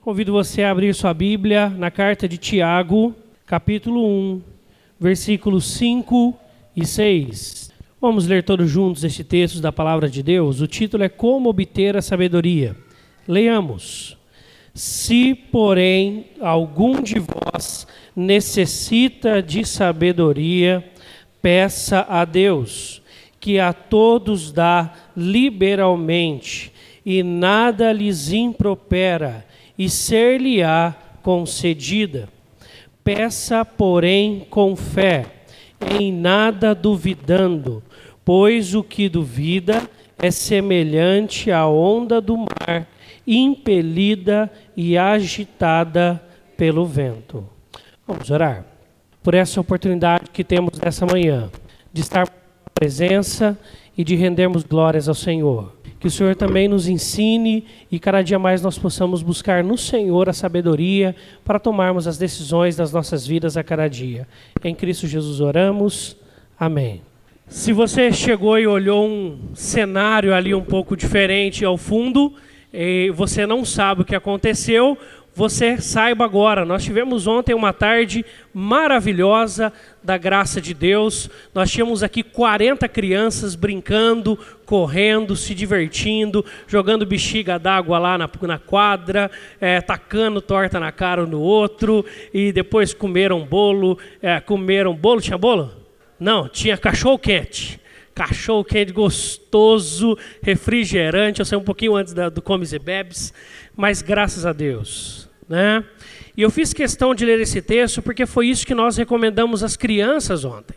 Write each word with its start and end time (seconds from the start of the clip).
Convido 0.00 0.32
você 0.32 0.62
a 0.62 0.70
abrir 0.70 0.94
sua 0.94 1.12
Bíblia 1.12 1.68
na 1.68 1.90
carta 1.90 2.26
de 2.26 2.38
Tiago, 2.38 3.14
capítulo 3.44 4.02
1, 4.02 4.42
versículos 4.98 5.72
5 5.72 6.34
e 6.74 6.86
6. 6.86 7.70
Vamos 8.00 8.26
ler 8.26 8.42
todos 8.42 8.70
juntos 8.70 9.04
este 9.04 9.22
texto 9.22 9.60
da 9.60 9.70
palavra 9.70 10.08
de 10.08 10.22
Deus. 10.22 10.62
O 10.62 10.66
título 10.66 11.04
é 11.04 11.10
Como 11.10 11.50
obter 11.50 11.98
a 11.98 12.02
sabedoria. 12.02 12.74
Leiamos. 13.28 14.16
Se, 14.72 15.34
porém, 15.34 16.28
algum 16.40 17.02
de 17.02 17.18
vós 17.18 17.86
necessita 18.16 19.42
de 19.42 19.66
sabedoria, 19.66 20.82
peça 21.42 22.06
a 22.08 22.24
Deus, 22.24 23.02
que 23.38 23.60
a 23.60 23.74
todos 23.74 24.50
dá 24.50 24.94
liberalmente, 25.14 26.72
e 27.04 27.22
nada 27.22 27.92
lhes 27.92 28.32
impropera, 28.32 29.44
e 29.80 29.88
ser-lhe-á 29.88 30.94
concedida. 31.22 32.28
Peça, 33.02 33.64
porém, 33.64 34.46
com 34.50 34.76
fé, 34.76 35.24
em 35.98 36.12
nada 36.12 36.74
duvidando, 36.74 37.82
pois 38.22 38.74
o 38.74 38.84
que 38.84 39.08
duvida 39.08 39.88
é 40.18 40.30
semelhante 40.30 41.50
à 41.50 41.66
onda 41.66 42.20
do 42.20 42.36
mar, 42.36 42.86
impelida 43.26 44.52
e 44.76 44.98
agitada 44.98 46.22
pelo 46.58 46.84
vento. 46.84 47.48
Vamos 48.06 48.30
orar 48.30 48.66
por 49.22 49.32
essa 49.32 49.62
oportunidade 49.62 50.28
que 50.30 50.44
temos 50.44 50.78
nessa 50.78 51.06
manhã 51.06 51.50
de 51.90 52.02
estar 52.02 52.26
na 52.26 52.70
presença 52.74 53.58
e 53.96 54.04
de 54.04 54.14
rendermos 54.14 54.62
glórias 54.62 55.08
ao 55.08 55.14
Senhor. 55.14 55.79
Que 56.00 56.06
o 56.06 56.10
Senhor 56.10 56.34
também 56.34 56.66
nos 56.66 56.88
ensine 56.88 57.66
e 57.92 57.98
cada 57.98 58.22
dia 58.22 58.38
mais 58.38 58.62
nós 58.62 58.78
possamos 58.78 59.22
buscar 59.22 59.62
no 59.62 59.76
Senhor 59.76 60.30
a 60.30 60.32
sabedoria 60.32 61.14
para 61.44 61.58
tomarmos 61.58 62.06
as 62.08 62.16
decisões 62.16 62.74
das 62.74 62.90
nossas 62.90 63.26
vidas 63.26 63.56
a 63.58 63.62
cada 63.62 63.86
dia. 63.86 64.26
Em 64.64 64.74
Cristo 64.74 65.06
Jesus 65.06 65.40
oramos. 65.40 66.16
Amém. 66.58 67.02
Se 67.46 67.72
você 67.72 68.10
chegou 68.12 68.58
e 68.58 68.66
olhou 68.66 69.06
um 69.06 69.54
cenário 69.54 70.32
ali 70.32 70.54
um 70.54 70.64
pouco 70.64 70.96
diferente 70.96 71.64
ao 71.64 71.76
fundo, 71.76 72.32
e 72.72 73.10
você 73.10 73.46
não 73.46 73.64
sabe 73.64 74.02
o 74.02 74.04
que 74.04 74.14
aconteceu, 74.14 74.96
você 75.40 75.80
saiba 75.80 76.22
agora. 76.22 76.66
Nós 76.66 76.84
tivemos 76.84 77.26
ontem 77.26 77.54
uma 77.54 77.72
tarde 77.72 78.26
maravilhosa 78.52 79.72
da 80.04 80.18
graça 80.18 80.60
de 80.60 80.74
Deus. 80.74 81.30
Nós 81.54 81.70
tínhamos 81.70 82.02
aqui 82.02 82.22
40 82.22 82.86
crianças 82.86 83.54
brincando, 83.54 84.38
correndo, 84.66 85.34
se 85.34 85.54
divertindo, 85.54 86.44
jogando 86.66 87.06
bexiga 87.06 87.58
d'água 87.58 87.98
lá 87.98 88.18
na, 88.18 88.28
na 88.42 88.58
quadra, 88.58 89.30
é, 89.58 89.80
tacando 89.80 90.42
torta 90.42 90.78
na 90.78 90.92
cara 90.92 91.24
um 91.24 91.26
no 91.26 91.40
outro, 91.40 92.04
e 92.34 92.52
depois 92.52 92.92
comeram 92.92 93.42
bolo. 93.42 93.98
É, 94.20 94.40
comeram 94.40 94.94
bolo? 94.94 95.22
Tinha 95.22 95.38
bolo? 95.38 95.72
Não, 96.18 96.50
tinha 96.50 96.76
cachorro 96.76 97.18
quente 97.18 97.80
cachorro 98.12 98.62
quente 98.62 98.92
gostoso, 98.92 100.18
refrigerante. 100.42 101.40
Eu 101.40 101.46
saí 101.46 101.58
um 101.58 101.64
pouquinho 101.64 101.96
antes 101.96 102.12
da, 102.12 102.28
do 102.28 102.42
Comes 102.42 102.74
e 102.74 102.78
Bebes, 102.78 103.32
mas 103.74 104.02
graças 104.02 104.44
a 104.44 104.52
Deus. 104.52 105.29
Né? 105.50 105.82
E 106.36 106.42
eu 106.42 106.48
fiz 106.48 106.72
questão 106.72 107.12
de 107.12 107.24
ler 107.26 107.40
esse 107.40 107.60
texto 107.60 108.00
porque 108.00 108.24
foi 108.24 108.46
isso 108.46 108.64
que 108.64 108.72
nós 108.72 108.96
recomendamos 108.96 109.64
às 109.64 109.76
crianças 109.76 110.44
ontem. 110.44 110.76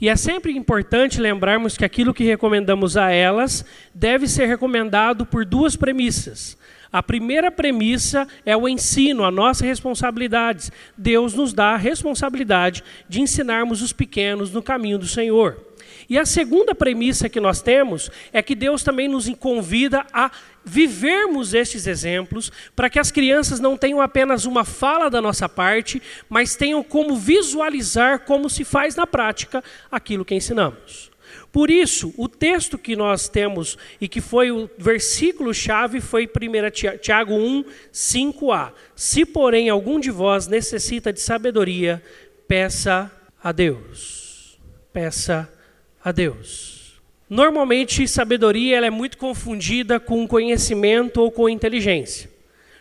E 0.00 0.08
é 0.08 0.16
sempre 0.16 0.56
importante 0.56 1.20
lembrarmos 1.20 1.76
que 1.76 1.84
aquilo 1.84 2.14
que 2.14 2.24
recomendamos 2.24 2.96
a 2.96 3.10
elas 3.10 3.62
deve 3.94 4.26
ser 4.26 4.46
recomendado 4.46 5.26
por 5.26 5.44
duas 5.44 5.76
premissas. 5.76 6.56
A 6.90 7.02
primeira 7.02 7.50
premissa 7.50 8.26
é 8.46 8.56
o 8.56 8.66
ensino, 8.66 9.22
a 9.22 9.30
nossa 9.30 9.66
responsabilidade. 9.66 10.70
Deus 10.96 11.34
nos 11.34 11.52
dá 11.52 11.74
a 11.74 11.76
responsabilidade 11.76 12.82
de 13.06 13.20
ensinarmos 13.20 13.82
os 13.82 13.92
pequenos 13.92 14.50
no 14.50 14.62
caminho 14.62 14.98
do 14.98 15.06
Senhor. 15.06 15.65
E 16.08 16.18
a 16.18 16.26
segunda 16.26 16.74
premissa 16.74 17.28
que 17.28 17.40
nós 17.40 17.60
temos 17.60 18.10
é 18.32 18.42
que 18.42 18.54
Deus 18.54 18.82
também 18.82 19.08
nos 19.08 19.28
convida 19.36 20.06
a 20.12 20.30
vivermos 20.64 21.54
estes 21.54 21.86
exemplos 21.86 22.50
para 22.74 22.90
que 22.90 22.98
as 22.98 23.10
crianças 23.10 23.60
não 23.60 23.76
tenham 23.76 24.00
apenas 24.00 24.44
uma 24.44 24.64
fala 24.64 25.08
da 25.08 25.22
nossa 25.22 25.48
parte, 25.48 26.02
mas 26.28 26.56
tenham 26.56 26.82
como 26.82 27.16
visualizar 27.16 28.20
como 28.20 28.50
se 28.50 28.64
faz 28.64 28.96
na 28.96 29.06
prática 29.06 29.62
aquilo 29.90 30.24
que 30.24 30.34
ensinamos. 30.34 31.10
Por 31.52 31.70
isso, 31.70 32.12
o 32.18 32.28
texto 32.28 32.76
que 32.76 32.94
nós 32.94 33.28
temos 33.28 33.78
e 34.00 34.06
que 34.06 34.20
foi 34.20 34.50
o 34.50 34.68
versículo-chave 34.76 36.00
foi 36.00 36.26
1 36.26 36.98
Tiago 37.00 37.34
1, 37.34 37.64
5a. 37.92 38.72
Se, 38.94 39.24
porém, 39.24 39.70
algum 39.70 39.98
de 39.98 40.10
vós 40.10 40.46
necessita 40.46 41.12
de 41.12 41.20
sabedoria, 41.20 42.02
peça 42.46 43.10
a 43.42 43.52
Deus. 43.52 44.58
Peça 44.92 45.48
a 45.50 45.55
Deus. 46.12 47.00
Normalmente, 47.28 48.06
sabedoria 48.06 48.76
ela 48.76 48.86
é 48.86 48.90
muito 48.90 49.18
confundida 49.18 49.98
com 49.98 50.26
conhecimento 50.28 51.20
ou 51.20 51.30
com 51.30 51.48
inteligência. 51.48 52.30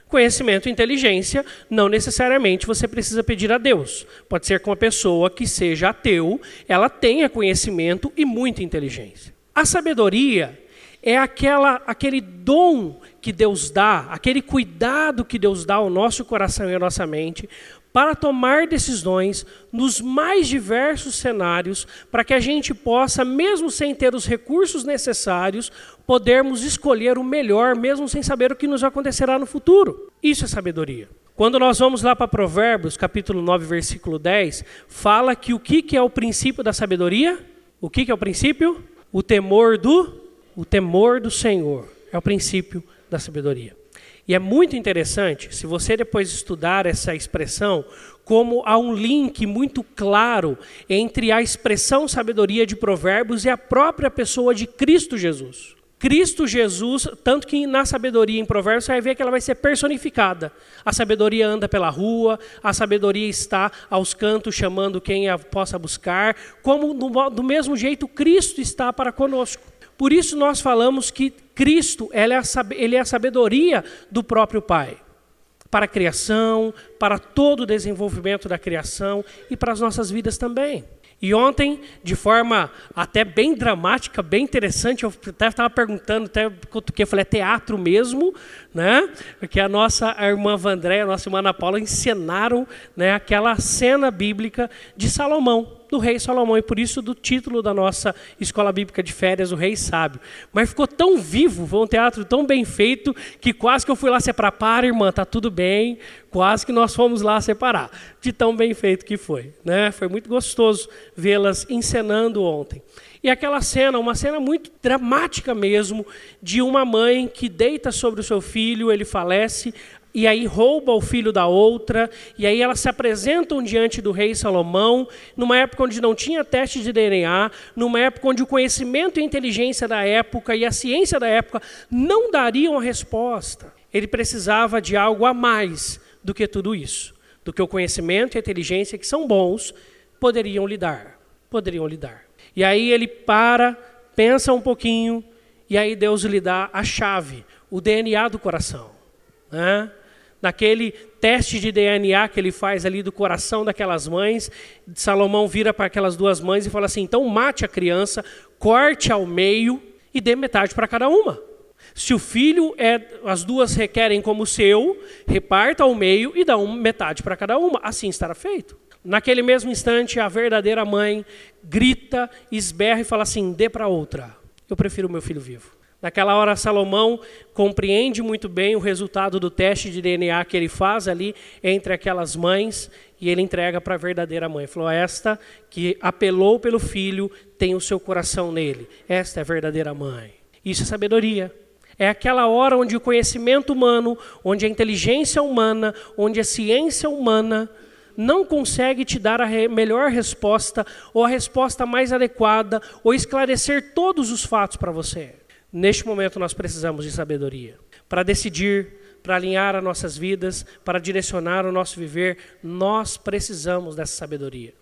Conhecimento 0.08 0.69
e 0.69 0.72
inteligência, 0.72 1.44
não 1.69 1.90
necessariamente 1.90 2.68
você 2.68 2.88
precisa 2.88 3.24
pedir 3.24 3.52
a 3.52 3.58
Deus. 3.58 4.06
Pode 4.30 4.46
ser 4.46 4.59
que 4.59 4.69
uma 4.69 4.75
pessoa 4.75 5.31
que 5.31 5.47
seja 5.47 5.90
ateu, 5.90 6.40
ela 6.68 6.90
tenha 6.90 7.28
conhecimento 7.28 8.13
e 8.16 8.24
muita 8.24 8.62
inteligência. 8.62 9.34
A 9.53 9.66
sabedoria 9.66 10.59
é 11.02 11.18
aquela, 11.18 11.81
aquele 11.86 12.22
dom 12.22 13.00
que 13.22 13.31
Deus 13.31 13.72
dá, 13.72 14.07
aquele 14.09 14.42
cuidado 14.42 15.25
que 15.25 15.40
Deus 15.40 15.66
dá 15.66 15.75
ao 15.75 15.90
nosso 15.90 16.24
coração 16.24 16.69
e 16.69 16.75
à 16.75 16.80
nossa 16.80 17.07
mente, 17.07 17.50
para 17.95 18.13
tomar 18.13 18.67
decisões 18.67 19.45
nos 19.72 20.01
mais 20.01 20.50
diversos 20.50 21.16
cenários, 21.16 21.88
para 22.11 22.25
que 22.25 22.33
a 22.33 22.41
gente 22.41 22.73
possa, 22.73 23.23
mesmo 23.23 23.72
sem 23.72 23.95
ter 23.95 24.13
os 24.13 24.25
recursos 24.25 24.83
necessários, 24.83 25.72
podermos 26.06 26.61
escolher 26.61 27.17
o 27.17 27.23
melhor, 27.23 27.73
mesmo 27.73 28.09
sem 28.09 28.22
saber 28.22 28.51
o 28.51 28.56
que 28.57 28.67
nos 28.67 28.83
acontecerá 28.83 29.39
no 29.39 29.45
futuro. 29.45 30.11
Isso 30.22 30.44
é 30.44 30.47
sabedoria. 30.50 31.07
Quando 31.38 31.57
nós 31.57 31.79
vamos 31.79 32.03
lá 32.03 32.13
para 32.13 32.28
Provérbios, 32.28 32.97
capítulo 32.97 33.41
9, 33.41 33.66
versículo 33.66 34.19
10, 34.19 34.66
fala 34.89 35.33
que 35.33 35.53
o 35.53 35.59
que 35.59 35.95
é 35.95 36.01
o 36.01 36.09
princípio 36.09 36.62
da 36.62 36.73
sabedoria? 36.73 37.39
O 37.79 37.89
que 37.89 38.12
é 38.12 38.13
o 38.13 38.17
princípio? 38.17 38.83
O 39.09 39.23
temor 39.23 39.77
do 39.77 40.22
o 40.53 40.66
temor 40.66 41.22
do 41.22 41.31
Senhor 41.31 41.88
é 42.12 42.17
o 42.17 42.22
princípio 42.22 42.83
da 43.09 43.19
sabedoria. 43.19 43.84
E 44.28 44.34
é 44.34 44.40
muito 44.40 44.75
interessante, 44.75 45.56
se 45.56 45.68
você 45.68 45.96
depois 45.96 46.31
estudar 46.31 46.88
essa 46.88 47.13
expressão, 47.13 47.86
como 48.24 48.63
há 48.66 48.75
um 48.75 48.94
link 48.94 49.46
muito 49.46 49.84
claro 49.84 50.58
entre 50.90 51.31
a 51.31 51.44
expressão 51.44 52.08
sabedoria 52.08 52.66
de 52.66 52.75
Provérbios 52.75 53.46
e 53.46 53.50
a 53.50 53.58
própria 53.58 54.09
pessoa 54.09 54.56
de 54.56 54.66
Cristo 54.66 55.16
Jesus. 55.16 55.75
Cristo 55.97 56.46
Jesus, 56.46 57.08
tanto 57.24 57.47
que 57.47 57.66
na 57.66 57.86
sabedoria 57.86 58.40
em 58.40 58.46
Provérbios 58.46 58.86
você 58.86 58.91
vai 58.91 59.02
ver 59.02 59.16
que 59.16 59.22
ela 59.22 59.31
vai 59.31 59.41
ser 59.41 59.56
personificada. 59.56 60.52
A 60.84 60.92
sabedoria 60.92 61.47
anda 61.47 61.69
pela 61.69 61.90
rua, 61.90 62.40
a 62.62 62.74
sabedoria 62.74 63.28
está 63.30 63.72
aos 63.90 64.13
cantos 64.13 64.56
chamando 64.56 65.00
quem 65.00 65.30
a 65.30 65.38
possa 65.38 65.80
buscar, 65.80 66.36
como 66.62 66.94
do 67.30 67.44
mesmo 67.44 67.78
jeito 67.78 68.07
Cristo 68.07 68.59
está 68.59 68.92
para 68.92 69.12
conosco. 69.12 69.75
Por 69.97 70.11
isso 70.11 70.35
nós 70.35 70.59
falamos 70.59 71.09
que 71.09 71.31
Cristo 71.53 72.09
é 72.11 72.25
ele 72.72 72.95
é 72.95 73.00
a 73.00 73.06
sabedoria 73.06 73.83
do 74.11 74.23
próprio 74.23 74.61
Pai. 74.61 74.97
Para 75.72 75.85
a 75.85 75.89
criação, 75.89 76.73
para 77.00 77.17
todo 77.17 77.61
o 77.61 77.66
desenvolvimento 77.66 78.47
da 78.47 78.57
criação 78.57 79.23
e 79.50 79.57
para 79.57 79.73
as 79.73 79.79
nossas 79.79 80.09
vidas 80.09 80.38
também. 80.38 80.83
E 81.22 81.33
ontem, 81.33 81.79
de 82.03 82.13
forma 82.16 82.69
até 82.94 83.23
bem 83.23 83.56
dramática, 83.56 84.22
bem 84.22 84.44
interessante, 84.44 85.06
eu 85.06 85.13
até 85.28 85.47
estava 85.47 85.69
perguntando, 85.69 86.25
até 86.25 86.51
que 86.94 87.03
eu 87.03 87.07
falei, 87.07 87.22
é 87.22 87.25
teatro 87.25 87.77
mesmo, 87.77 88.33
né? 88.73 89.09
Porque 89.39 89.59
a 89.59 89.69
nossa 89.69 90.16
irmã 90.19 90.57
Vandré, 90.57 91.01
a 91.01 91.06
nossa 91.06 91.27
irmã 91.27 91.39
Ana 91.39 91.53
Paula 91.53 91.80
encenaram 91.80 92.68
né, 92.95 93.13
aquela 93.13 93.56
cena 93.56 94.12
bíblica 94.12 94.69
de 94.95 95.09
Salomão 95.09 95.85
do 95.90 95.98
rei 95.98 96.20
Salomão, 96.20 96.58
e 96.58 96.62
por 96.62 96.80
isso 96.80 97.02
do 97.02 97.14
título 97.14 97.62
da 97.62 97.74
nossa 97.74 98.16
escola 98.40 98.72
bíblica 98.72 99.02
de 99.02 99.14
férias, 99.14 99.52
o 99.52 99.56
Rei 99.56 99.76
Sábio. 99.76 100.20
Mas 100.52 100.70
ficou 100.70 100.88
tão 100.88 101.18
vivo, 101.18 101.66
foi 101.68 101.80
um 101.80 101.88
teatro 101.88 102.24
tão 102.26 102.46
bem 102.46 102.66
feito, 102.66 103.16
que 103.40 103.54
quase 103.54 103.86
que 103.86 103.92
eu 103.92 103.96
fui 103.96 104.10
lá 104.10 104.20
separar. 104.20 104.52
Para, 104.52 104.88
irmã, 104.88 105.12
tá 105.12 105.26
tudo 105.26 105.50
bem. 105.50 105.98
Quase 106.30 106.66
que 106.66 106.72
nós 106.72 106.94
fomos 106.94 107.22
lá 107.22 107.40
separar, 107.40 107.90
de 108.20 108.34
tão 108.34 108.56
bem 108.56 108.74
feito 108.74 109.06
que 109.06 109.16
foi. 109.16 109.54
Né? 109.64 109.92
Foi 109.92 110.08
muito 110.08 110.28
gostoso 110.28 110.90
vê-las 111.16 111.66
encenando 111.70 112.44
ontem. 112.44 112.82
E 113.24 113.30
aquela 113.30 113.60
cena, 113.62 113.98
uma 113.98 114.14
cena 114.14 114.40
muito 114.40 114.72
dramática 114.84 115.56
mesmo, 115.56 116.06
de 116.42 116.62
uma 116.62 116.86
mãe 116.86 117.28
que 117.28 117.50
deita 117.50 117.92
sobre 117.92 118.20
o 118.20 118.24
seu 118.24 118.40
filho, 118.40 118.92
ele 118.92 119.04
falece, 119.04 119.74
e 120.15 120.25
aí 120.25 120.45
rouba 120.45 120.94
o 120.94 121.01
filho 121.01 121.33
da 121.33 121.45
outra, 121.45 122.09
e 122.38 122.47
aí 122.47 122.62
elas 122.62 122.79
se 122.79 122.88
apresentam 122.88 123.62
diante 123.62 124.01
do 124.01 124.13
rei 124.13 124.33
Salomão, 124.33 125.06
numa 125.35 125.57
época 125.57 125.83
onde 125.83 126.00
não 126.00 126.15
tinha 126.15 126.41
teste 126.41 126.81
de 126.81 126.94
DNA, 126.94 127.51
numa 127.75 128.00
época 128.00 128.29
onde 128.29 128.41
o 128.41 128.47
conhecimento 128.47 129.19
e 129.19 129.21
a 129.21 129.25
inteligência 129.25 129.89
da 129.89 130.06
época 130.06 130.56
e 130.56 130.65
a 130.65 130.71
ciência 130.71 131.19
da 131.19 131.27
época 131.27 131.62
não 131.91 132.31
dariam 132.31 132.77
a 132.77 132.81
resposta. 132.81 133.73
ele 133.94 134.07
precisava 134.07 134.81
de 134.81 134.95
algo 134.95 135.25
a 135.25 135.33
mais 135.33 136.00
do 136.23 136.33
que 136.33 136.47
tudo 136.47 136.73
isso, 136.73 137.13
do 137.44 137.51
que 137.51 137.62
o 137.62 137.67
conhecimento 137.67 138.35
e 138.35 138.38
a 138.38 138.39
inteligência 138.39 138.97
que 138.97 139.06
são 139.06 139.27
bons 139.27 139.73
poderiam 140.17 140.65
lhe 140.65 140.77
dar, 140.77 141.19
poderiam 141.50 141.85
lhe 141.85 141.97
dar. 141.97 142.23
E 142.56 142.63
aí 142.63 142.89
ele 142.89 143.07
para, 143.07 143.73
pensa 144.15 144.53
um 144.53 144.62
pouquinho 144.62 145.21
e 145.69 145.77
aí 145.77 145.94
Deus 145.94 146.23
lhe 146.23 146.39
dá 146.39 146.69
a 146.71 146.85
chave, 146.85 147.45
o 147.69 147.81
DNA 147.81 148.29
do 148.29 148.39
coração. 148.39 148.91
Né? 149.51 149.91
Naquele 150.45 150.92
teste 150.92 151.59
de 151.59 151.71
DNA 151.71 152.27
que 152.27 152.39
ele 152.39 152.51
faz 152.51 152.86
ali 152.86 153.01
do 153.01 153.12
coração 153.12 153.65
daquelas 153.65 154.07
mães, 154.07 154.51
Salomão 154.94 155.47
vira 155.47 155.74
para 155.74 155.88
aquelas 155.88 156.15
duas 156.15 156.39
mães 156.39 156.68
e 156.68 156.69
fala 156.69 156.86
assim: 156.86 157.01
então 157.01 157.27
mate 157.27 157.65
a 157.65 157.68
criança, 157.68 158.24
corte 158.59 159.12
ao 159.12 159.25
meio 159.25 159.81
e 160.13 160.21
dê 160.21 160.36
metade 160.36 160.75
para 160.75 160.88
cada 160.88 161.09
uma. 161.09 161.42
Se 161.95 162.13
o 162.13 162.19
filho 162.19 162.75
é, 162.77 163.01
as 163.25 163.44
duas 163.44 163.74
requerem 163.75 164.21
como 164.21 164.45
seu, 164.45 165.01
reparta 165.27 165.81
ao 165.81 165.95
meio 165.95 166.31
e 166.36 166.45
dá 166.45 166.57
uma 166.57 166.75
metade 166.75 167.24
para 167.24 167.36
cada 167.36 167.57
uma. 167.57 167.80
Assim 167.81 168.07
estará 168.07 168.36
feito. 168.36 168.77
Naquele 169.03 169.41
mesmo 169.41 169.71
instante, 169.71 170.19
a 170.19 170.27
verdadeira 170.27 170.86
mãe 170.86 171.25
grita, 171.63 172.30
esberra 172.51 173.01
e 173.01 173.03
fala 173.03 173.24
assim: 173.24 173.51
dê 173.51 173.68
para 173.68 173.88
outra. 173.88 174.38
Eu 174.69 174.75
prefiro 174.75 175.09
meu 175.09 175.24
filho 175.24 175.41
vivo. 175.41 175.75
Naquela 176.06 176.36
hora, 176.36 176.56
Salomão 176.56 177.19
compreende 177.52 178.22
muito 178.22 178.48
bem 178.48 178.75
o 178.75 178.80
resultado 178.80 179.40
do 179.40 179.50
teste 179.50 179.90
de 179.90 180.04
DNA 180.04 180.46
que 180.46 180.56
ele 180.56 180.69
faz 180.69 181.07
ali 181.07 181.34
entre 181.63 181.94
aquelas 181.94 182.36
mães 182.36 182.92
e 183.19 183.28
ele 183.28 183.42
entrega 183.42 183.81
para 183.81 183.96
a 183.96 183.98
verdadeira 183.98 184.48
mãe. 184.48 184.68
Falou: 184.68 184.88
Esta 184.88 185.40
que 185.68 185.98
apelou 186.00 186.60
pelo 186.60 186.78
filho 186.78 187.31
tem 187.57 187.74
o 187.74 187.81
seu 187.81 188.00
coração 188.00 188.52
nele. 188.52 188.88
Esta 189.10 189.40
é 189.40 189.42
a 189.42 189.44
verdadeira 189.44 189.96
mãe. 189.96 190.36
Isso 190.63 190.84
é 190.84 190.86
sabedoria. 190.86 191.52
É 191.98 192.08
aquela 192.08 192.46
hora 192.48 192.78
onde 192.78 192.96
o 192.96 193.01
conhecimento 193.01 193.74
humano, 193.74 194.16
onde 194.44 194.63
a 194.63 194.69
inteligência 194.69 195.42
humana, 195.42 195.92
onde 196.16 196.40
a 196.40 196.44
ciência 196.44 197.10
humana 197.10 197.68
não 198.16 198.46
consegue 198.46 199.04
te 199.04 199.18
dar 199.18 199.42
a 199.42 199.48
melhor 199.48 200.12
resposta 200.12 200.86
ou 201.16 201.25
a 201.25 201.28
resposta 201.28 201.84
mais 201.84 202.13
adequada 202.13 202.80
ou 203.04 203.12
esclarecer 203.12 203.96
todos 203.96 204.31
os 204.31 204.46
fatos 204.46 204.78
para 204.78 204.92
você. 204.92 205.44
Neste 205.77 206.07
momento 206.07 206.39
nós 206.39 206.54
precisamos 206.54 207.04
de 207.04 207.12
sabedoria 207.12 207.77
para 208.07 208.24
decidir, 208.24 208.94
para 209.22 209.36
alinhar 209.36 209.75
as 209.75 209.83
nossas 209.83 210.18
vidas, 210.18 210.66
para 210.86 211.00
direcionar 211.00 211.66
o 211.66 211.72
nosso 211.72 212.00
viver. 212.00 212.38
Nós 212.63 213.18
precisamos 213.18 213.94
dessa 213.94 214.16
sabedoria. 214.16 214.74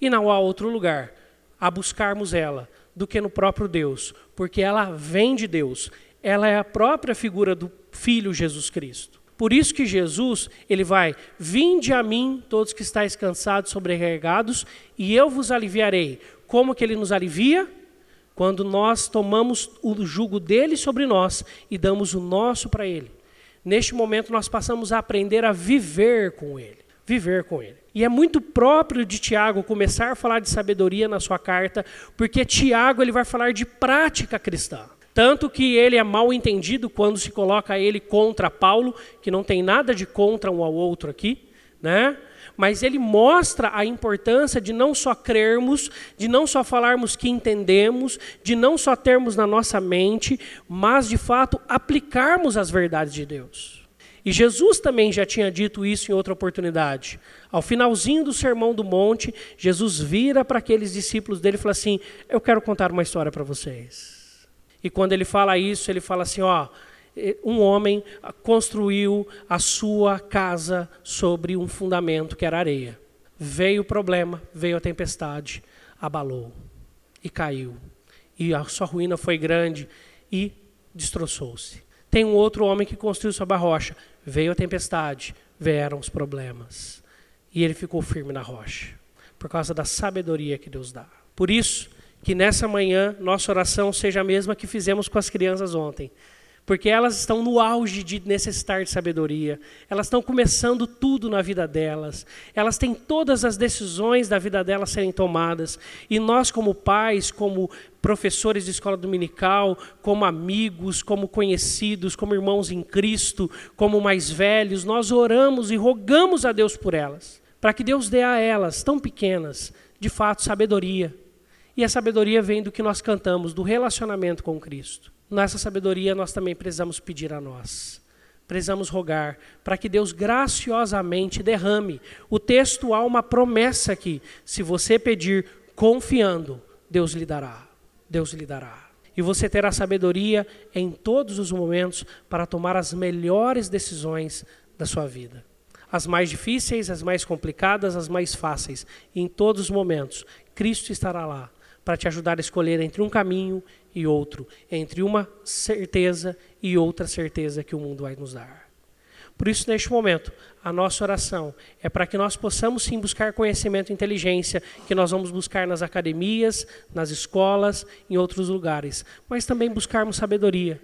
E 0.00 0.10
não 0.10 0.28
há 0.28 0.40
outro 0.40 0.68
lugar 0.68 1.12
a 1.60 1.70
buscarmos 1.70 2.34
ela 2.34 2.68
do 2.96 3.06
que 3.06 3.20
no 3.20 3.30
próprio 3.30 3.68
Deus, 3.68 4.12
porque 4.34 4.60
ela 4.60 4.86
vem 4.86 5.36
de 5.36 5.46
Deus. 5.46 5.88
Ela 6.20 6.48
é 6.48 6.58
a 6.58 6.64
própria 6.64 7.14
figura 7.14 7.54
do 7.54 7.70
Filho 7.92 8.34
Jesus 8.34 8.68
Cristo. 8.68 9.20
Por 9.36 9.52
isso 9.52 9.72
que 9.72 9.86
Jesus, 9.86 10.50
ele 10.68 10.82
vai, 10.82 11.14
vinde 11.38 11.92
a 11.92 12.02
mim, 12.02 12.42
todos 12.48 12.72
que 12.72 12.82
estáis 12.82 13.14
cansados, 13.14 13.70
sobrecarregados, 13.70 14.66
e 14.98 15.14
eu 15.14 15.30
vos 15.30 15.52
aliviarei. 15.52 16.18
Como 16.48 16.74
que 16.74 16.82
ele 16.82 16.96
nos 16.96 17.12
alivia? 17.12 17.68
Quando 18.34 18.64
nós 18.64 19.08
tomamos 19.08 19.70
o 19.82 20.04
jugo 20.04 20.40
dele 20.40 20.76
sobre 20.76 21.06
nós 21.06 21.44
e 21.70 21.78
damos 21.78 22.14
o 22.14 22.20
nosso 22.20 22.68
para 22.68 22.86
ele. 22.86 23.10
Neste 23.64 23.94
momento 23.94 24.32
nós 24.32 24.48
passamos 24.48 24.92
a 24.92 24.98
aprender 24.98 25.44
a 25.44 25.52
viver 25.52 26.32
com 26.32 26.58
ele, 26.58 26.78
viver 27.06 27.44
com 27.44 27.62
ele. 27.62 27.76
E 27.94 28.04
é 28.04 28.08
muito 28.08 28.40
próprio 28.40 29.06
de 29.06 29.18
Tiago 29.18 29.62
começar 29.62 30.10
a 30.10 30.16
falar 30.16 30.40
de 30.40 30.50
sabedoria 30.50 31.06
na 31.06 31.20
sua 31.20 31.38
carta, 31.38 31.84
porque 32.16 32.44
Tiago 32.44 33.00
ele 33.00 33.12
vai 33.12 33.24
falar 33.24 33.52
de 33.52 33.64
prática 33.64 34.38
cristã. 34.38 34.86
Tanto 35.14 35.48
que 35.48 35.76
ele 35.76 35.96
é 35.96 36.02
mal 36.02 36.32
entendido 36.32 36.90
quando 36.90 37.16
se 37.16 37.30
coloca 37.30 37.78
ele 37.78 38.00
contra 38.00 38.50
Paulo, 38.50 38.96
que 39.22 39.30
não 39.30 39.44
tem 39.44 39.62
nada 39.62 39.94
de 39.94 40.04
contra 40.04 40.50
um 40.50 40.62
ao 40.64 40.74
outro 40.74 41.08
aqui, 41.08 41.48
né? 41.80 42.16
Mas 42.56 42.82
ele 42.82 42.98
mostra 42.98 43.70
a 43.74 43.84
importância 43.84 44.60
de 44.60 44.72
não 44.72 44.94
só 44.94 45.14
crermos, 45.14 45.90
de 46.16 46.28
não 46.28 46.46
só 46.46 46.62
falarmos 46.62 47.16
que 47.16 47.28
entendemos, 47.28 48.18
de 48.42 48.54
não 48.54 48.76
só 48.78 48.94
termos 48.96 49.36
na 49.36 49.46
nossa 49.46 49.80
mente, 49.80 50.38
mas 50.68 51.08
de 51.08 51.16
fato 51.16 51.60
aplicarmos 51.68 52.56
as 52.56 52.70
verdades 52.70 53.14
de 53.14 53.26
Deus. 53.26 53.84
E 54.24 54.32
Jesus 54.32 54.80
também 54.80 55.12
já 55.12 55.26
tinha 55.26 55.50
dito 55.50 55.84
isso 55.84 56.10
em 56.10 56.14
outra 56.14 56.32
oportunidade. 56.32 57.20
Ao 57.52 57.60
finalzinho 57.60 58.24
do 58.24 58.32
Sermão 58.32 58.74
do 58.74 58.82
Monte, 58.82 59.34
Jesus 59.58 60.00
vira 60.00 60.44
para 60.44 60.58
aqueles 60.58 60.94
discípulos 60.94 61.40
dele 61.40 61.56
e 61.56 61.60
fala 61.60 61.72
assim: 61.72 62.00
Eu 62.28 62.40
quero 62.40 62.62
contar 62.62 62.90
uma 62.90 63.02
história 63.02 63.30
para 63.30 63.44
vocês. 63.44 64.14
E 64.82 64.88
quando 64.88 65.12
ele 65.12 65.24
fala 65.24 65.58
isso, 65.58 65.90
ele 65.90 66.00
fala 66.00 66.22
assim: 66.22 66.40
ó, 66.40 66.68
um 67.44 67.60
homem 67.60 68.02
construiu 68.42 69.26
a 69.48 69.58
sua 69.58 70.18
casa 70.18 70.88
sobre 71.02 71.56
um 71.56 71.68
fundamento 71.68 72.36
que 72.36 72.44
era 72.44 72.58
areia. 72.58 72.98
Veio 73.38 73.82
o 73.82 73.84
problema, 73.84 74.42
veio 74.52 74.76
a 74.76 74.80
tempestade, 74.80 75.62
abalou 76.00 76.52
e 77.22 77.30
caiu. 77.30 77.76
E 78.38 78.54
a 78.54 78.64
sua 78.64 78.86
ruína 78.86 79.16
foi 79.16 79.38
grande 79.38 79.88
e 80.30 80.52
destroçou-se. 80.94 81.82
Tem 82.10 82.24
um 82.24 82.34
outro 82.34 82.64
homem 82.64 82.86
que 82.86 82.96
construiu 82.96 83.32
sobre 83.32 83.54
a 83.54 83.58
rocha. 83.58 83.96
Veio 84.24 84.52
a 84.52 84.54
tempestade, 84.54 85.34
vieram 85.58 85.98
os 85.98 86.08
problemas. 86.08 87.02
E 87.52 87.62
ele 87.62 87.74
ficou 87.74 88.02
firme 88.02 88.32
na 88.32 88.42
rocha, 88.42 88.94
por 89.38 89.48
causa 89.48 89.72
da 89.72 89.84
sabedoria 89.84 90.58
que 90.58 90.70
Deus 90.70 90.92
dá. 90.92 91.06
Por 91.36 91.50
isso, 91.50 91.90
que 92.22 92.34
nessa 92.34 92.66
manhã 92.66 93.14
nossa 93.20 93.52
oração 93.52 93.92
seja 93.92 94.22
a 94.22 94.24
mesma 94.24 94.56
que 94.56 94.66
fizemos 94.66 95.08
com 95.08 95.18
as 95.18 95.28
crianças 95.28 95.74
ontem. 95.74 96.10
Porque 96.66 96.88
elas 96.88 97.18
estão 97.18 97.42
no 97.42 97.60
auge 97.60 98.02
de 98.02 98.22
necessitar 98.24 98.82
de 98.82 98.90
sabedoria, 98.90 99.60
elas 99.88 100.06
estão 100.06 100.22
começando 100.22 100.86
tudo 100.86 101.28
na 101.28 101.42
vida 101.42 101.68
delas, 101.68 102.26
elas 102.54 102.78
têm 102.78 102.94
todas 102.94 103.44
as 103.44 103.58
decisões 103.58 104.28
da 104.28 104.38
vida 104.38 104.64
delas 104.64 104.90
serem 104.90 105.12
tomadas, 105.12 105.78
e 106.08 106.18
nós, 106.18 106.50
como 106.50 106.74
pais, 106.74 107.30
como 107.30 107.70
professores 108.00 108.64
de 108.64 108.70
escola 108.70 108.96
dominical, 108.96 109.76
como 110.00 110.24
amigos, 110.24 111.02
como 111.02 111.28
conhecidos, 111.28 112.16
como 112.16 112.34
irmãos 112.34 112.70
em 112.70 112.82
Cristo, 112.82 113.50
como 113.76 114.00
mais 114.00 114.30
velhos, 114.30 114.84
nós 114.84 115.12
oramos 115.12 115.70
e 115.70 115.76
rogamos 115.76 116.46
a 116.46 116.52
Deus 116.52 116.78
por 116.78 116.94
elas, 116.94 117.42
para 117.60 117.74
que 117.74 117.84
Deus 117.84 118.08
dê 118.08 118.22
a 118.22 118.38
elas, 118.38 118.82
tão 118.82 118.98
pequenas, 118.98 119.70
de 120.00 120.08
fato, 120.08 120.42
sabedoria 120.42 121.14
e 121.76 121.82
a 121.82 121.88
sabedoria 121.88 122.40
vem 122.40 122.62
do 122.62 122.70
que 122.70 122.82
nós 122.82 123.00
cantamos, 123.00 123.52
do 123.52 123.62
relacionamento 123.62 124.44
com 124.44 124.60
Cristo. 124.60 125.12
Nessa 125.30 125.58
sabedoria 125.58 126.14
nós 126.14 126.32
também 126.32 126.54
precisamos 126.54 127.00
pedir 127.00 127.32
a 127.32 127.40
nós. 127.40 128.02
Precisamos 128.46 128.88
rogar 128.88 129.38
para 129.64 129.76
que 129.76 129.88
Deus 129.88 130.12
graciosamente 130.12 131.42
derrame. 131.42 132.00
O 132.28 132.38
texto 132.38 132.94
há 132.94 133.02
uma 133.02 133.22
promessa 133.22 133.92
aqui: 133.92 134.20
se 134.44 134.62
você 134.62 134.98
pedir 134.98 135.46
confiando, 135.74 136.62
Deus 136.88 137.12
lhe 137.12 137.26
dará. 137.26 137.66
Deus 138.08 138.32
lhe 138.32 138.46
dará. 138.46 138.90
E 139.16 139.22
você 139.22 139.48
terá 139.48 139.72
sabedoria 139.72 140.46
em 140.74 140.90
todos 140.90 141.38
os 141.38 141.50
momentos 141.50 142.04
para 142.28 142.46
tomar 142.46 142.76
as 142.76 142.92
melhores 142.92 143.68
decisões 143.68 144.44
da 144.76 144.84
sua 144.84 145.06
vida. 145.06 145.44
As 145.90 146.06
mais 146.06 146.28
difíceis, 146.28 146.90
as 146.90 147.02
mais 147.02 147.24
complicadas, 147.24 147.96
as 147.96 148.08
mais 148.08 148.34
fáceis. 148.34 148.86
E 149.14 149.20
em 149.20 149.28
todos 149.28 149.62
os 149.62 149.70
momentos, 149.70 150.24
Cristo 150.54 150.92
estará 150.92 151.24
lá 151.24 151.50
para 151.84 151.96
te 151.96 152.08
ajudar 152.08 152.38
a 152.38 152.40
escolher 152.40 152.80
entre 152.80 153.02
um 153.02 153.08
caminho 153.08 153.62
e 153.94 154.06
outro, 154.06 154.46
entre 154.70 155.02
uma 155.02 155.28
certeza 155.44 156.36
e 156.62 156.78
outra 156.78 157.06
certeza 157.06 157.62
que 157.62 157.74
o 157.74 157.80
mundo 157.80 158.04
vai 158.04 158.16
nos 158.16 158.32
dar. 158.32 158.64
Por 159.36 159.48
isso, 159.48 159.68
neste 159.68 159.90
momento, 159.90 160.32
a 160.62 160.72
nossa 160.72 161.02
oração 161.02 161.52
é 161.82 161.88
para 161.88 162.06
que 162.06 162.16
nós 162.16 162.36
possamos 162.36 162.84
sim 162.84 163.00
buscar 163.00 163.32
conhecimento 163.32 163.90
e 163.90 163.92
inteligência, 163.92 164.62
que 164.86 164.94
nós 164.94 165.10
vamos 165.10 165.30
buscar 165.30 165.66
nas 165.66 165.82
academias, 165.82 166.66
nas 166.94 167.10
escolas, 167.10 167.84
em 168.08 168.16
outros 168.16 168.48
lugares, 168.48 169.04
mas 169.28 169.44
também 169.44 169.68
buscarmos 169.68 170.16
sabedoria 170.16 170.80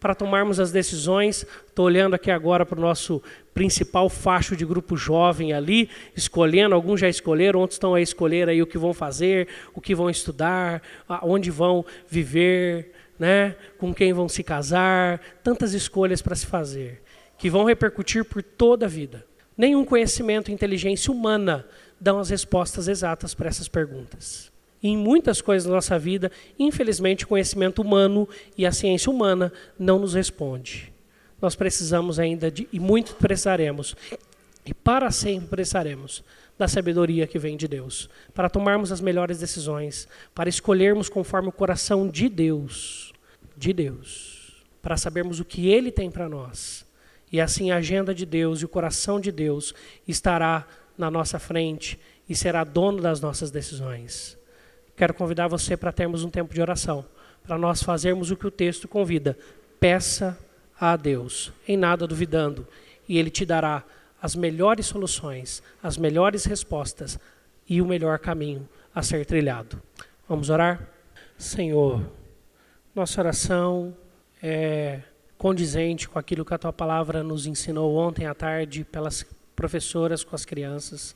para 0.00 0.14
tomarmos 0.14 0.60
as 0.60 0.70
decisões. 0.70 1.44
Estou 1.66 1.86
olhando 1.86 2.14
aqui 2.14 2.30
agora 2.30 2.64
para 2.64 2.78
o 2.78 2.82
nosso 2.82 3.22
principal 3.52 4.08
facho 4.08 4.56
de 4.56 4.64
grupo 4.64 4.96
jovem 4.96 5.52
ali, 5.52 5.90
escolhendo, 6.16 6.74
alguns 6.74 7.00
já 7.00 7.08
escolheram, 7.08 7.60
outros 7.60 7.76
estão 7.76 7.94
a 7.94 8.00
escolher 8.00 8.48
aí 8.48 8.62
o 8.62 8.66
que 8.66 8.78
vão 8.78 8.94
fazer, 8.94 9.48
o 9.74 9.80
que 9.80 9.94
vão 9.94 10.08
estudar, 10.08 10.82
onde 11.22 11.50
vão 11.50 11.84
viver, 12.08 12.92
né? 13.18 13.56
com 13.76 13.92
quem 13.92 14.12
vão 14.12 14.28
se 14.28 14.42
casar, 14.42 15.20
tantas 15.42 15.74
escolhas 15.74 16.22
para 16.22 16.36
se 16.36 16.46
fazer, 16.46 17.02
que 17.36 17.50
vão 17.50 17.64
repercutir 17.64 18.24
por 18.24 18.42
toda 18.42 18.86
a 18.86 18.88
vida. 18.88 19.26
Nenhum 19.56 19.84
conhecimento 19.84 20.50
e 20.50 20.54
inteligência 20.54 21.12
humana 21.12 21.66
dão 22.00 22.20
as 22.20 22.30
respostas 22.30 22.86
exatas 22.86 23.34
para 23.34 23.48
essas 23.48 23.66
perguntas 23.66 24.56
em 24.82 24.96
muitas 24.96 25.40
coisas 25.40 25.68
da 25.68 25.74
nossa 25.74 25.98
vida, 25.98 26.30
infelizmente, 26.58 27.24
o 27.24 27.28
conhecimento 27.28 27.82
humano 27.82 28.28
e 28.56 28.64
a 28.64 28.72
ciência 28.72 29.10
humana 29.10 29.52
não 29.78 29.98
nos 29.98 30.14
responde. 30.14 30.92
Nós 31.40 31.54
precisamos 31.54 32.18
ainda 32.18 32.50
de, 32.50 32.68
e 32.72 32.80
muito 32.80 33.14
precisaremos, 33.14 33.96
e 34.64 34.74
para 34.74 35.10
sempre 35.10 35.48
precisaremos 35.48 36.22
da 36.58 36.66
sabedoria 36.66 37.26
que 37.26 37.38
vem 37.38 37.56
de 37.56 37.68
Deus, 37.68 38.10
para 38.34 38.50
tomarmos 38.50 38.90
as 38.90 39.00
melhores 39.00 39.38
decisões, 39.38 40.08
para 40.34 40.48
escolhermos 40.48 41.08
conforme 41.08 41.48
o 41.48 41.52
coração 41.52 42.08
de 42.08 42.28
Deus, 42.28 43.12
de 43.56 43.72
Deus, 43.72 44.64
para 44.82 44.96
sabermos 44.96 45.38
o 45.38 45.44
que 45.44 45.68
Ele 45.68 45.90
tem 45.90 46.10
para 46.10 46.28
nós 46.28 46.86
E 47.30 47.40
assim 47.40 47.70
a 47.70 47.76
agenda 47.76 48.14
de 48.14 48.24
Deus 48.24 48.60
e 48.60 48.64
o 48.64 48.68
coração 48.68 49.20
de 49.20 49.30
Deus 49.30 49.74
estará 50.06 50.66
na 50.96 51.10
nossa 51.10 51.38
frente 51.38 51.98
e 52.28 52.34
será 52.34 52.64
dono 52.64 53.02
das 53.02 53.20
nossas 53.20 53.50
decisões. 53.50 54.37
Quero 54.98 55.14
convidar 55.14 55.46
você 55.46 55.76
para 55.76 55.92
termos 55.92 56.24
um 56.24 56.28
tempo 56.28 56.52
de 56.52 56.60
oração, 56.60 57.04
para 57.44 57.56
nós 57.56 57.84
fazermos 57.84 58.32
o 58.32 58.36
que 58.36 58.48
o 58.48 58.50
texto 58.50 58.88
convida. 58.88 59.38
Peça 59.78 60.36
a 60.78 60.96
Deus, 60.96 61.52
em 61.68 61.76
nada 61.76 62.04
duvidando, 62.04 62.66
e 63.08 63.16
Ele 63.16 63.30
te 63.30 63.46
dará 63.46 63.84
as 64.20 64.34
melhores 64.34 64.86
soluções, 64.86 65.62
as 65.80 65.96
melhores 65.96 66.44
respostas 66.46 67.16
e 67.68 67.80
o 67.80 67.86
melhor 67.86 68.18
caminho 68.18 68.68
a 68.92 69.00
ser 69.00 69.24
trilhado. 69.24 69.80
Vamos 70.28 70.50
orar? 70.50 70.84
Senhor, 71.36 72.02
nossa 72.92 73.20
oração 73.20 73.96
é 74.42 75.02
condizente 75.36 76.08
com 76.08 76.18
aquilo 76.18 76.44
que 76.44 76.54
a 76.54 76.58
tua 76.58 76.72
palavra 76.72 77.22
nos 77.22 77.46
ensinou 77.46 77.94
ontem 77.94 78.26
à 78.26 78.34
tarde 78.34 78.82
pelas 78.82 79.24
professoras 79.54 80.24
com 80.24 80.34
as 80.34 80.44
crianças 80.44 81.14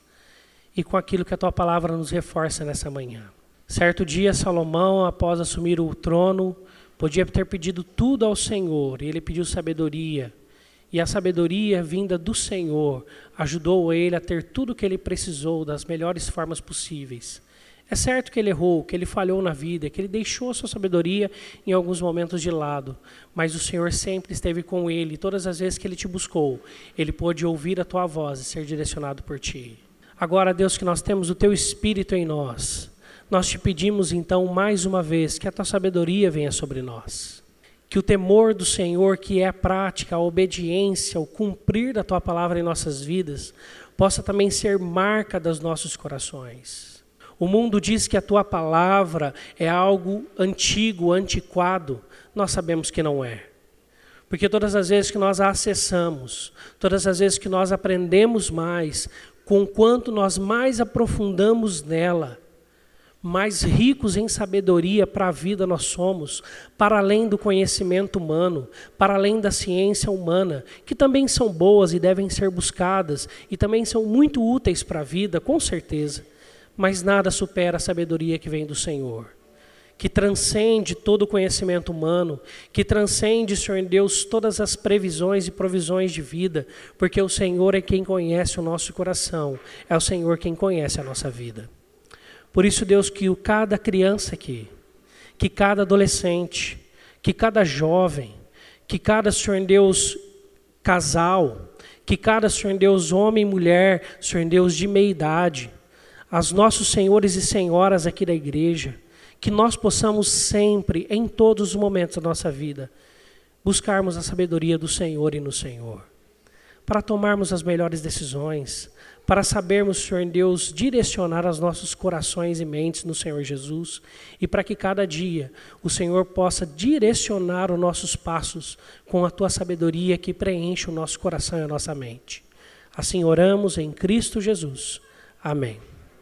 e 0.73 0.85
com 0.85 0.95
aquilo 0.95 1.25
que 1.25 1.33
a 1.33 1.37
tua 1.37 1.51
palavra 1.51 1.97
nos 1.97 2.11
reforça 2.11 2.63
nessa 2.63 2.89
manhã. 2.89 3.29
Certo 3.67 4.05
dia, 4.05 4.33
Salomão, 4.33 5.05
após 5.05 5.39
assumir 5.39 5.79
o 5.79 5.93
trono, 5.95 6.55
podia 6.97 7.25
ter 7.25 7.45
pedido 7.45 7.83
tudo 7.83 8.25
ao 8.25 8.35
Senhor, 8.35 9.01
e 9.01 9.07
ele 9.07 9.21
pediu 9.21 9.45
sabedoria. 9.45 10.33
E 10.91 11.01
a 11.01 11.07
sabedoria 11.07 11.81
vinda 11.81 12.17
do 12.17 12.35
Senhor 12.35 13.03
ajudou 13.37 13.91
ele 13.91 14.15
a 14.15 14.21
ter 14.21 14.43
tudo 14.43 14.71
o 14.71 14.75
que 14.75 14.85
ele 14.85 14.97
precisou 14.97 15.65
das 15.65 15.85
melhores 15.85 16.29
formas 16.29 16.61
possíveis. 16.61 17.41
É 17.89 17.95
certo 17.95 18.31
que 18.31 18.39
ele 18.39 18.49
errou, 18.49 18.83
que 18.83 18.95
ele 18.95 19.05
falhou 19.05 19.41
na 19.41 19.51
vida, 19.53 19.89
que 19.89 19.99
ele 19.99 20.07
deixou 20.07 20.49
a 20.49 20.53
sua 20.53 20.69
sabedoria 20.69 21.29
em 21.65 21.71
alguns 21.71 21.99
momentos 21.99 22.41
de 22.41 22.49
lado, 22.49 22.95
mas 23.35 23.55
o 23.55 23.59
Senhor 23.59 23.91
sempre 23.91 24.33
esteve 24.33 24.63
com 24.63 24.89
ele. 24.89 25.17
Todas 25.17 25.45
as 25.45 25.59
vezes 25.59 25.77
que 25.77 25.87
ele 25.87 25.95
te 25.95 26.07
buscou, 26.07 26.61
ele 26.97 27.11
pôde 27.11 27.45
ouvir 27.45 27.79
a 27.79 27.85
tua 27.85 28.05
voz 28.05 28.39
e 28.39 28.43
ser 28.43 28.65
direcionado 28.65 29.23
por 29.23 29.39
ti. 29.39 29.77
Agora, 30.19 30.53
Deus, 30.53 30.77
que 30.77 30.85
nós 30.85 31.01
temos 31.01 31.29
o 31.29 31.35
teu 31.35 31.51
Espírito 31.51 32.15
em 32.15 32.25
nós, 32.25 32.89
nós 33.29 33.47
te 33.47 33.57
pedimos 33.57 34.11
então 34.11 34.45
mais 34.45 34.85
uma 34.85 35.01
vez 35.01 35.39
que 35.39 35.47
a 35.47 35.51
tua 35.51 35.65
sabedoria 35.65 36.29
venha 36.29 36.51
sobre 36.51 36.81
nós. 36.81 37.43
Que 37.89 37.99
o 37.99 38.03
temor 38.03 38.53
do 38.53 38.65
Senhor, 38.65 39.17
que 39.17 39.39
é 39.41 39.47
a 39.47 39.53
prática, 39.53 40.15
a 40.15 40.19
obediência, 40.19 41.19
o 41.19 41.25
cumprir 41.25 41.93
da 41.93 42.03
tua 42.03 42.19
palavra 42.19 42.59
em 42.59 42.63
nossas 42.63 43.01
vidas, 43.01 43.53
possa 43.95 44.23
também 44.23 44.49
ser 44.49 44.79
marca 44.79 45.39
dos 45.39 45.59
nossos 45.59 45.95
corações. 45.95 47.03
O 47.39 47.47
mundo 47.47 47.81
diz 47.81 48.07
que 48.07 48.17
a 48.17 48.21
tua 48.21 48.43
palavra 48.43 49.33
é 49.59 49.67
algo 49.67 50.25
antigo, 50.37 51.11
antiquado. 51.11 52.01
Nós 52.33 52.51
sabemos 52.51 52.89
que 52.89 53.03
não 53.03 53.23
é. 53.23 53.45
Porque 54.29 54.49
todas 54.49 54.75
as 54.75 54.89
vezes 54.89 55.11
que 55.11 55.17
nós 55.17 55.39
a 55.39 55.49
acessamos, 55.49 56.53
todas 56.79 57.05
as 57.05 57.19
vezes 57.19 57.37
que 57.37 57.49
nós 57.49 57.71
aprendemos 57.71 58.49
mais, 58.49 59.07
com 59.45 59.65
quanto 59.65 60.11
nós 60.11 60.37
mais 60.37 60.79
aprofundamos 60.79 61.83
nela, 61.83 62.39
mais 63.25 63.61
ricos 63.61 64.17
em 64.17 64.27
sabedoria 64.27 65.07
para 65.07 65.29
a 65.29 65.31
vida 65.31 65.65
nós 65.65 65.85
somos, 65.85 66.43
para 66.77 66.97
além 66.97 67.29
do 67.29 67.37
conhecimento 67.37 68.19
humano, 68.19 68.67
para 68.97 69.13
além 69.13 69.39
da 69.39 69.49
ciência 69.49 70.11
humana, 70.11 70.65
que 70.85 70.93
também 70.93 71.25
são 71.25 71.47
boas 71.47 71.93
e 71.93 71.99
devem 71.99 72.29
ser 72.29 72.49
buscadas 72.49 73.29
e 73.49 73.55
também 73.55 73.85
são 73.85 74.03
muito 74.03 74.45
úteis 74.45 74.83
para 74.83 74.99
a 74.99 75.03
vida, 75.03 75.39
com 75.39 75.57
certeza. 75.57 76.25
Mas 76.75 77.01
nada 77.01 77.31
supera 77.31 77.77
a 77.77 77.79
sabedoria 77.79 78.37
que 78.37 78.49
vem 78.49 78.65
do 78.65 78.75
Senhor, 78.75 79.27
que 79.97 80.09
transcende 80.09 80.93
todo 80.93 81.21
o 81.21 81.27
conhecimento 81.27 81.93
humano, 81.93 82.41
que 82.73 82.83
transcende, 82.83 83.55
Senhor 83.55 83.81
Deus, 83.83 84.25
todas 84.25 84.59
as 84.59 84.75
previsões 84.75 85.47
e 85.47 85.51
provisões 85.51 86.11
de 86.11 86.21
vida, 86.21 86.67
porque 86.97 87.21
o 87.21 87.29
Senhor 87.29 87.73
é 87.73 87.79
quem 87.79 88.03
conhece 88.03 88.59
o 88.59 88.63
nosso 88.63 88.91
coração, 88.91 89.57
é 89.89 89.95
o 89.95 90.01
Senhor 90.01 90.37
quem 90.37 90.53
conhece 90.53 90.99
a 90.99 91.05
nossa 91.05 91.29
vida. 91.29 91.69
Por 92.53 92.65
isso, 92.65 92.85
Deus, 92.85 93.09
que 93.09 93.35
cada 93.35 93.77
criança 93.79 94.35
aqui, 94.35 94.69
que 95.37 95.49
cada 95.49 95.81
adolescente, 95.81 96.79
que 97.21 97.33
cada 97.33 97.63
jovem, 97.65 98.35
que 98.87 98.99
cada, 98.99 99.31
Senhor 99.31 99.65
Deus, 99.65 100.15
casal, 100.83 101.73
que 102.05 102.15
cada, 102.15 102.47
Senhor 102.49 102.77
Deus, 102.77 103.11
homem 103.11 103.41
e 103.41 103.45
mulher, 103.45 104.17
Senhor 104.21 104.45
Deus, 104.45 104.75
de 104.75 104.87
meia 104.87 105.09
idade, 105.09 105.71
as 106.29 106.51
nossos 106.51 106.89
senhores 106.89 107.35
e 107.35 107.41
senhoras 107.41 108.05
aqui 108.05 108.25
da 108.25 108.33
igreja, 108.33 108.95
que 109.39 109.49
nós 109.49 109.75
possamos 109.75 110.27
sempre, 110.29 111.07
em 111.09 111.27
todos 111.27 111.69
os 111.69 111.75
momentos 111.75 112.17
da 112.17 112.21
nossa 112.21 112.51
vida, 112.51 112.91
buscarmos 113.63 114.15
a 114.15 114.21
sabedoria 114.21 114.77
do 114.77 114.87
Senhor 114.87 115.33
e 115.33 115.39
no 115.39 115.51
Senhor, 115.51 116.03
para 116.85 117.01
tomarmos 117.01 117.53
as 117.53 117.63
melhores 117.63 118.01
decisões, 118.01 118.89
para 119.25 119.43
sabermos, 119.43 119.99
Senhor 119.99 120.25
Deus, 120.25 120.73
direcionar 120.73 121.45
os 121.45 121.59
nossos 121.59 121.95
corações 121.95 122.59
e 122.59 122.65
mentes 122.65 123.05
no 123.05 123.15
Senhor 123.15 123.41
Jesus 123.43 124.01
e 124.39 124.47
para 124.47 124.63
que 124.63 124.75
cada 124.75 125.07
dia 125.07 125.51
o 125.81 125.89
Senhor 125.89 126.25
possa 126.25 126.65
direcionar 126.65 127.71
os 127.71 127.79
nossos 127.79 128.15
passos 128.15 128.77
com 129.05 129.25
a 129.25 129.31
tua 129.31 129.49
sabedoria 129.49 130.17
que 130.17 130.33
preenche 130.33 130.89
o 130.89 130.93
nosso 130.93 131.19
coração 131.19 131.57
e 131.57 131.61
a 131.61 131.67
nossa 131.67 131.95
mente. 131.95 132.43
Assim 132.95 133.23
oramos 133.23 133.77
em 133.77 133.91
Cristo 133.91 134.41
Jesus. 134.41 134.99
Amém. 135.41 135.92